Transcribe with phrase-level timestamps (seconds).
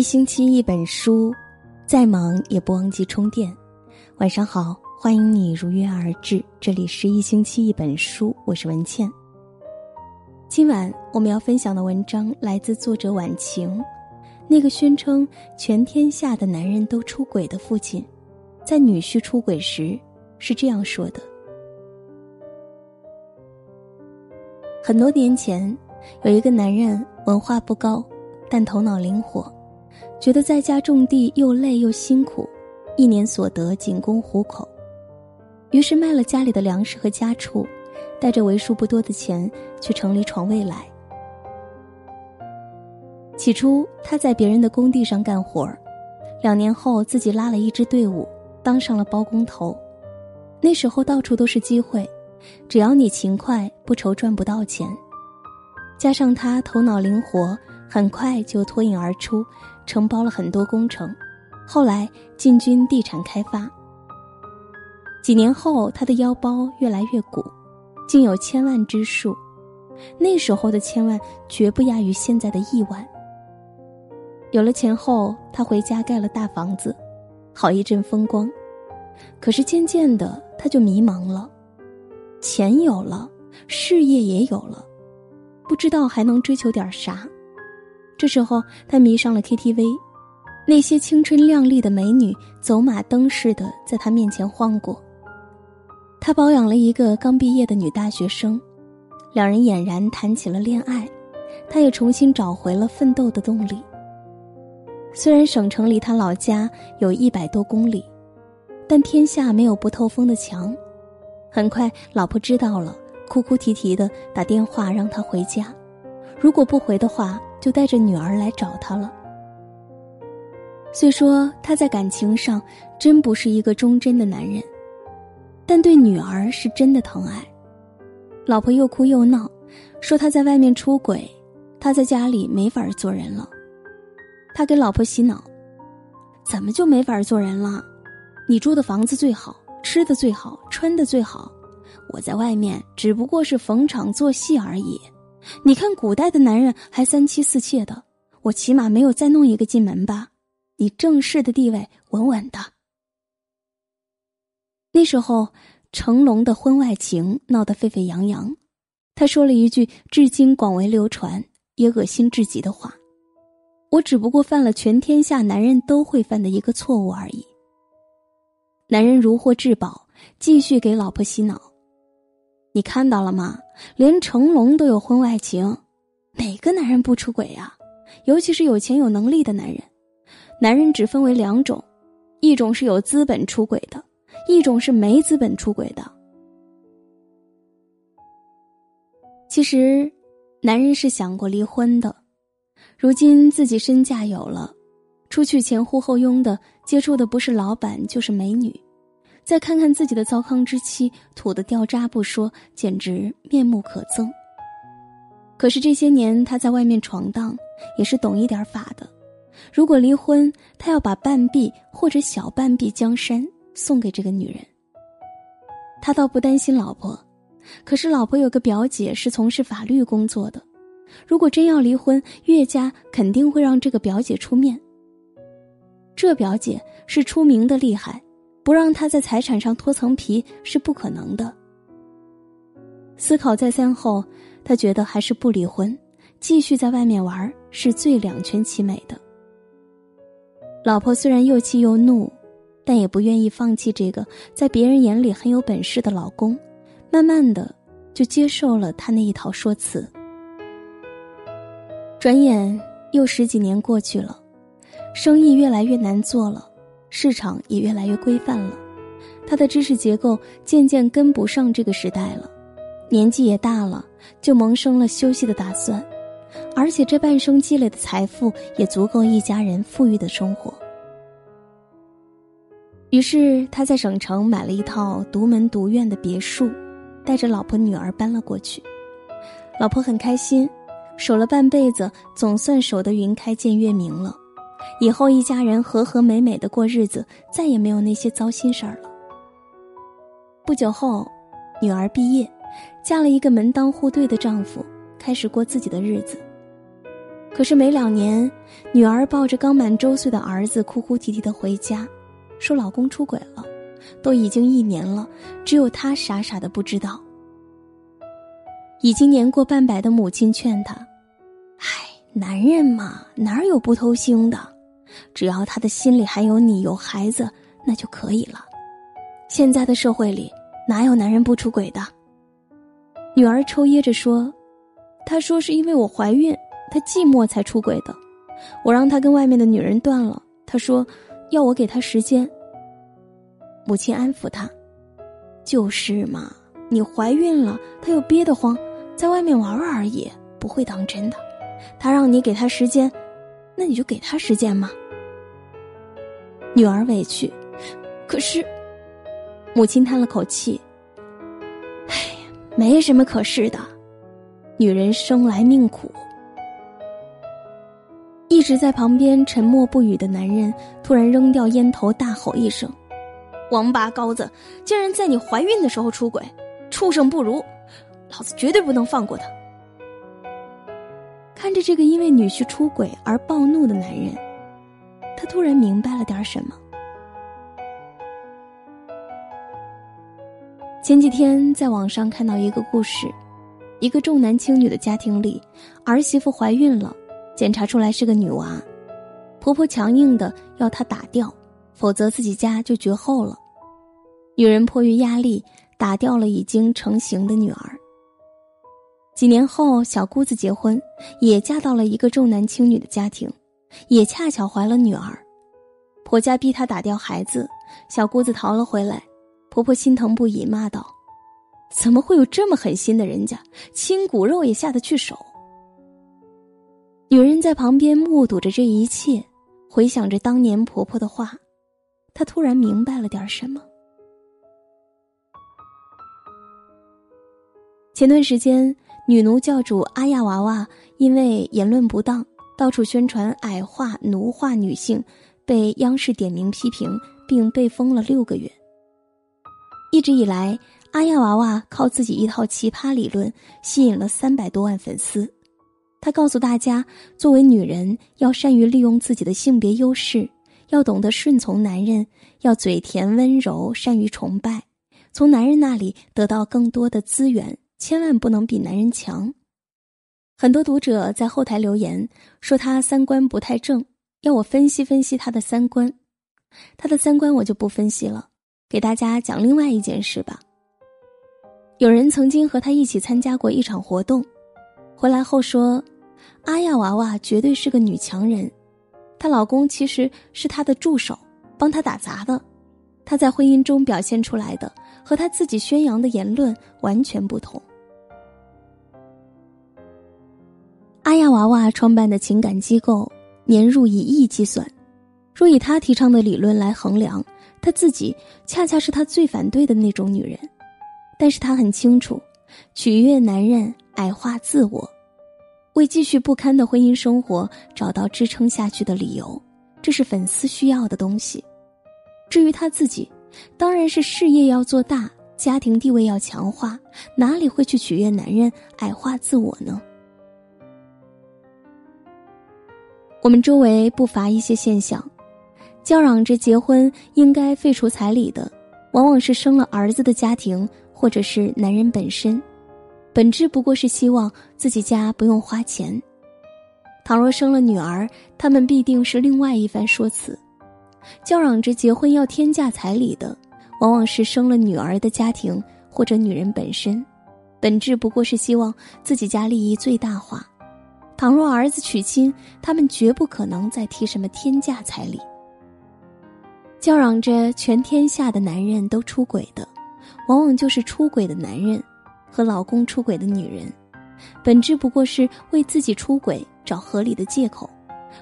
[0.00, 1.30] 一星期一本书，
[1.84, 3.54] 再忙也不忘记充电。
[4.16, 9.12] 晚上好，欢迎你如约而至，这里是一星期一本书，我是文倩。
[10.48, 13.78] 今晚我们要分享的文章来自作者晚晴。
[14.48, 15.28] 那个宣称
[15.58, 18.02] 全天下的男人都出轨的父亲，
[18.64, 20.00] 在女婿出轨时
[20.38, 21.20] 是这样说的：
[24.82, 25.76] 很多年前，
[26.24, 28.02] 有一个男人文化不高，
[28.48, 29.54] 但头脑灵活。
[30.18, 32.48] 觉得在家种地又累又辛苦，
[32.96, 34.68] 一年所得仅供糊口，
[35.70, 37.66] 于是卖了家里的粮食和家畜，
[38.20, 39.50] 带着为数不多的钱
[39.80, 40.86] 去城里闯未来。
[43.36, 45.66] 起初他在别人的工地上干活
[46.42, 48.28] 两年后自己拉了一支队伍，
[48.62, 49.74] 当上了包工头。
[50.60, 52.06] 那时候到处都是机会，
[52.68, 54.86] 只要你勤快，不愁赚不到钱。
[55.98, 57.56] 加上他头脑灵活。
[57.90, 59.44] 很快就脱颖而出，
[59.84, 61.12] 承包了很多工程，
[61.66, 63.68] 后来进军地产开发。
[65.24, 67.44] 几年后，他的腰包越来越鼓，
[68.08, 69.36] 竟有千万之数。
[70.18, 73.04] 那时候的千万绝不亚于现在的亿万。
[74.52, 76.94] 有了钱后，他回家盖了大房子，
[77.52, 78.48] 好一阵风光。
[79.40, 81.50] 可是渐渐的，他就迷茫了。
[82.40, 83.28] 钱有了，
[83.66, 84.86] 事业也有了，
[85.68, 87.28] 不知道还能追求点啥。
[88.20, 89.82] 这时候，他迷上了 KTV，
[90.66, 95.02] 那些青春靓丽的美女走马灯似的在他面前晃过。
[96.20, 98.60] 他包养了一个刚毕业的女大学生，
[99.32, 101.08] 两人俨然谈起了恋爱，
[101.66, 103.82] 他也重新找回了奋斗的动力。
[105.14, 108.04] 虽然省城离他老家有一百多公里，
[108.86, 110.76] 但天下没有不透风的墙。
[111.50, 112.94] 很快，老婆知道了，
[113.30, 115.74] 哭哭啼啼的打电话让他回家，
[116.38, 117.40] 如果不回的话。
[117.60, 119.12] 就带着女儿来找他了。
[120.92, 122.60] 虽说他在感情上
[122.98, 124.60] 真不是一个忠贞的男人，
[125.66, 127.44] 但对女儿是真的疼爱。
[128.44, 129.48] 老婆又哭又闹，
[130.00, 131.30] 说他在外面出轨，
[131.78, 133.48] 他在家里没法做人了。
[134.52, 135.44] 他给老婆洗脑
[136.44, 137.84] ：“怎么就没法做人了？
[138.48, 141.52] 你住的房子最好，吃的最好，穿的最好，
[142.12, 145.00] 我在外面只不过是逢场作戏而已。”
[145.64, 148.04] 你看，古代的男人还三妻四妾的，
[148.42, 150.28] 我起码没有再弄一个进门吧？
[150.76, 152.58] 你正式的地位稳稳的。
[154.92, 155.48] 那时候，
[155.92, 158.56] 成龙的婚外情闹得沸沸扬扬，
[159.14, 161.44] 他说了一句至今广为流传
[161.76, 162.94] 也恶心至极的话
[163.90, 167.46] ：“我只不过犯了全天下男人都会犯的一个错误而已。”
[168.88, 170.08] 男人如获至宝，
[170.40, 171.69] 继续给老婆洗脑。
[172.72, 173.58] 你看到了吗？
[173.96, 175.76] 连成龙都有婚外情，
[176.36, 177.74] 哪个男人不出轨呀？
[178.26, 179.82] 尤其是有钱有能力的男人。
[180.60, 181.82] 男人只分为两种，
[182.40, 184.02] 一种是有资本出轨的，
[184.46, 186.12] 一种是没资本出轨的。
[189.48, 190.10] 其实，
[190.60, 192.14] 男人是想过离婚的。
[192.96, 194.72] 如今自己身价有了，
[195.28, 198.78] 出去前呼后拥的，接触的不是老板就是美女。
[199.50, 204.30] 再看看自己的糟糠之妻，土的掉渣不说，简直面目可憎。
[205.56, 207.58] 可是这些年他在外面闯荡，
[207.98, 209.10] 也是懂一点法的。
[209.72, 213.44] 如果离婚，他要把半壁或者小半壁江山
[213.74, 214.58] 送给这个女人。
[216.00, 217.18] 他倒不担心老婆，
[217.84, 220.62] 可是老婆有个表姐是从事法律工作的，
[221.26, 224.80] 如果真要离婚，岳家肯定会让这个表姐出面。
[226.14, 228.22] 这表姐是出名的厉害。
[228.62, 231.52] 不让他在财产上脱层皮是不可能的。
[233.16, 234.24] 思考再三后，
[234.64, 235.96] 他觉得还是不离婚，
[236.40, 239.20] 继续在外面玩是最两全其美的。
[240.82, 242.32] 老婆虽然又气又怒，
[242.84, 246.58] 但也不愿意放弃这个在别人眼里很有本事的老公，
[247.10, 247.74] 慢慢的
[248.14, 250.08] 就接受了他那一套说辞。
[252.18, 252.80] 转眼
[253.12, 254.40] 又十几年过去了，
[255.14, 256.69] 生意越来越难做了。
[257.10, 258.78] 市场也越来越规范了，
[259.46, 262.48] 他的知识结构渐渐跟不上这个时代了，
[263.10, 264.04] 年纪也大了，
[264.40, 266.02] 就萌生了休息的打算，
[266.74, 270.72] 而且这半生积累的财富也足够一家人富裕的生活。
[273.10, 276.70] 于是他在省城买了一套独门独院的别墅，
[277.24, 278.80] 带着老婆女儿搬了过去，
[279.80, 280.70] 老婆很开心，
[281.16, 284.36] 守了半辈子，总算守得云开见月明了。
[285.00, 289.10] 以后一家人和和美美的过日子，再也没有那些糟心事儿了。
[290.66, 291.26] 不久后，
[291.80, 292.48] 女儿毕业，
[293.02, 294.84] 嫁了一个门当户对的丈夫，
[295.18, 296.38] 开始过自己的日子。
[297.52, 298.48] 可是没两年，
[298.92, 302.06] 女儿抱着刚满周岁的儿子，哭哭啼啼的回家，
[302.58, 303.64] 说老公出轨了，
[304.22, 305.26] 都已经一年了，
[305.64, 307.18] 只有她傻傻的不知道。
[309.00, 310.94] 已经年过半百的母亲劝她
[311.80, 311.86] ：“唉，
[312.34, 314.58] 男人嘛，哪有不偷腥的？
[315.34, 317.48] 只要他的心里还有你，有孩子，
[317.84, 318.64] 那就可以了。
[319.48, 320.52] 现在的社会里，
[320.88, 322.00] 哪有男人不出轨的？”
[323.36, 324.52] 女儿抽噎着说
[325.24, 326.54] ：“他说是因为我怀孕。”
[326.92, 328.12] 他寂寞才出轨的，
[328.84, 330.42] 我让他跟外面的女人断了。
[330.66, 331.06] 他说，
[331.52, 332.50] 要我给他时间。
[333.86, 334.68] 母亲安抚他
[335.64, 336.52] ：“就是嘛，
[336.88, 338.76] 你怀孕了，他又憋得慌，
[339.14, 340.28] 在外面玩玩而已，
[340.58, 341.36] 不会当真的。
[341.96, 343.08] 他让你给他时间，
[343.76, 344.90] 那你就给他时间嘛。”
[346.74, 347.52] 女儿委屈，
[348.26, 348.64] 可是，
[349.74, 350.80] 母亲叹了口气
[352.08, 353.78] ：“哎呀，没什么可是的，
[354.76, 356.10] 女人生来命苦。”
[358.48, 362.92] 一直在旁边沉默不语的男人突然扔掉烟头，大吼一声
[363.70, 364.50] ：“王八羔子，
[364.84, 366.42] 竟然在你怀孕的时候出轨，
[366.90, 367.64] 畜生不如！
[368.30, 369.44] 老子绝对不能放过他！”
[371.60, 374.34] 看着这个因为女婿出轨而暴怒的男人，
[375.36, 376.74] 他突然明白了点什么。
[381.04, 383.26] 前几天在网上看到一个故事，
[384.00, 385.60] 一个重男轻女的家庭里，
[386.02, 387.14] 儿媳妇怀孕了。
[387.54, 388.80] 检查出来是个女娃，
[389.60, 391.52] 婆婆强硬的要她打掉，
[391.92, 393.54] 否则自己家就绝后了。
[394.56, 395.62] 女人迫于压力
[395.98, 397.99] 打掉了已经成型的女儿。
[399.40, 401.00] 几年后，小姑子结婚，
[401.40, 403.50] 也嫁到了一个重男轻女的家庭，
[404.08, 405.42] 也恰巧怀了女儿。
[406.26, 407.66] 婆家逼她打掉孩子，
[408.10, 409.22] 小姑子逃了回来，
[409.70, 411.06] 婆婆心疼不已，骂道
[411.90, 413.58] ：“怎么会有这么狠心的人家，
[413.94, 415.34] 亲骨肉也下得去手？”
[417.30, 419.42] 女人在旁边目睹着这一切，
[419.88, 421.54] 回想着当年婆婆的话，
[422.34, 423.80] 她突然明白了点什么。
[428.12, 428.94] 前段时间，
[429.28, 430.86] 女奴教主阿亚娃娃
[431.18, 432.44] 因为言论不当，
[432.76, 435.22] 到处宣传矮化、奴化女性，
[435.64, 437.08] 被央视点名批评，
[437.46, 438.70] 并被封了六个月。
[440.10, 440.76] 一直以来，
[441.12, 443.52] 阿亚娃娃靠自己一套奇葩理论，
[443.82, 445.48] 吸引了三百多万粉丝。
[446.20, 447.04] 他告诉大家，
[447.38, 450.48] 作为女人要善于利用自己的性别优势，
[450.88, 452.26] 要懂得顺从男人，
[452.62, 454.82] 要嘴甜温柔，善于崇拜，
[455.32, 459.52] 从男人那里得到更多的资源，千万不能比男人强。
[460.56, 462.28] 很多读者在后台留言
[462.60, 464.04] 说他三观不太正，
[464.40, 466.12] 要我分析分析他的三观。
[466.96, 468.48] 他的三观我就不分析了，
[468.88, 470.58] 给大家讲另外一件事吧。
[471.98, 474.42] 有人曾经和他一起参加过一场活动。
[475.14, 476.02] 回来后说，
[476.64, 478.70] 阿亚娃娃绝对是个女强人，
[479.38, 481.38] 她老公其实是她的助手，
[481.76, 482.58] 帮她打杂的。
[483.26, 484.90] 她在婚姻中表现出来的
[485.22, 487.80] 和她自己宣扬的言论完全不同。
[491.50, 493.30] 娃娃创办的情感机构
[493.64, 494.86] 年入以亿计算，
[495.54, 497.44] 若以她提倡的理论来衡量，
[497.80, 498.34] 她自己
[498.66, 500.58] 恰恰是她最反对的那种女人。
[501.38, 502.40] 但是她很清楚，
[502.94, 503.94] 取悦男人。
[504.16, 505.08] 矮化自我，
[505.94, 509.62] 为继续不堪的婚姻生活找到支撑下去的理由，
[510.02, 511.64] 这是粉丝需要的东西。
[512.50, 513.30] 至于他自己，
[513.78, 516.98] 当然是事业要做大，家庭地位要强化，
[517.34, 520.02] 哪里会去取悦男人矮化自我呢？
[523.42, 525.24] 我们周围不乏一些现象，
[526.04, 528.70] 叫嚷着结婚应该废除彩礼的，
[529.12, 532.60] 往往是生了儿子的家庭，或者是男人本身。
[533.32, 536.20] 本质不过是希望自己家不用花钱。
[537.24, 538.28] 倘若生了女儿，
[538.58, 540.58] 他们必定是另外一番说辞。
[541.44, 543.56] 叫嚷着结婚要天价彩礼的，
[544.00, 547.24] 往往是生了女儿的家庭或者女人本身。
[547.78, 548.92] 本质不过是希望
[549.22, 550.66] 自己家利益最大化。
[551.40, 555.40] 倘若儿子娶亲，他们绝不可能再提什么天价彩礼。
[556.98, 559.88] 叫嚷着全天下的男人都出轨的，
[560.48, 562.02] 往往就是出轨的男人。
[562.50, 563.90] 和老公出轨的女人，
[564.62, 567.88] 本质不过是为自己出轨找合理的借口，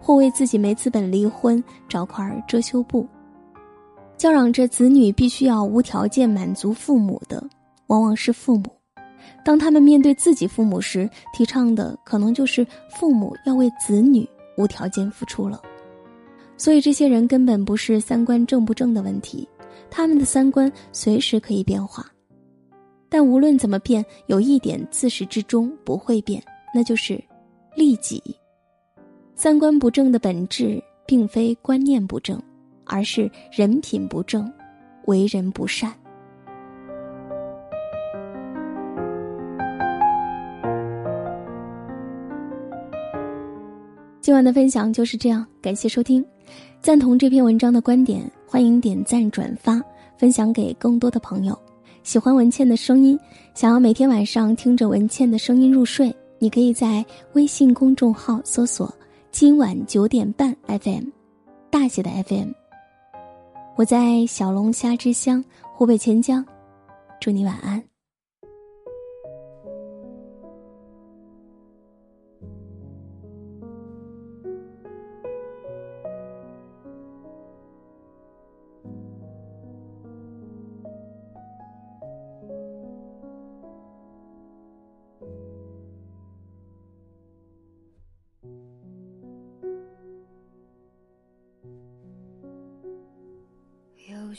[0.00, 3.06] 或为自己没资本离婚找块遮羞布。
[4.16, 7.40] 叫嚷着子女必须要无条件满足父母的，
[7.86, 8.79] 往往是父母。
[9.44, 15.60] 当他们面对自己父母时，提倡的可能就是父母要为子女无条件付出了。
[16.56, 19.48] 所以，这些人根本不是三观正不正的问题，
[19.90, 22.04] 他们的三观随时可以变化。
[23.08, 26.42] 但无论怎么变，有一点自始至终不会变，
[26.74, 27.18] 那就是
[27.74, 28.22] 利己。
[29.34, 32.40] 三观不正的本质，并非观念不正，
[32.84, 34.52] 而是人品不正，
[35.06, 35.92] 为人不善。
[44.30, 46.24] 今晚的分享就是这样，感谢收听。
[46.80, 49.82] 赞同这篇文章的观点，欢迎点赞转发，
[50.16, 51.58] 分享给更多的朋友。
[52.04, 53.18] 喜欢文倩的声音，
[53.54, 58.88] 想要每天晚上听着文倩的声音入睡，你可以在微信公众号搜索
[59.32, 61.06] “今晚九点半 FM”，
[61.68, 62.50] 大写的 FM。
[63.74, 65.44] 我在小龙虾之乡
[65.74, 66.46] 湖北潜江，
[67.20, 67.89] 祝你晚安。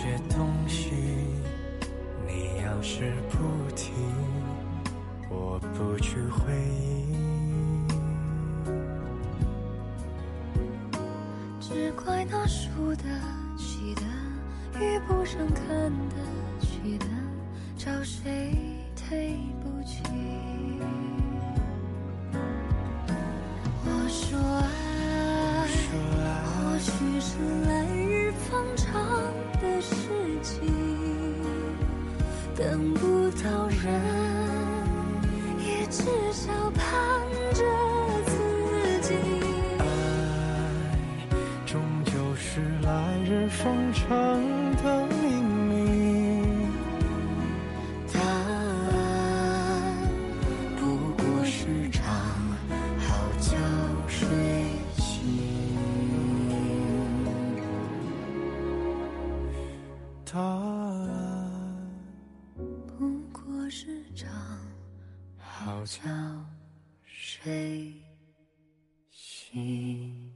[0.00, 0.92] 些东西，
[2.26, 3.36] 你要是不
[3.76, 3.92] 听，
[5.28, 7.14] 我不去回忆。
[11.60, 13.39] 只怪那输的。
[60.32, 61.50] 答案
[62.86, 64.30] 不过是场
[65.36, 66.00] 好觉
[67.02, 67.92] 睡
[69.10, 70.29] 醒。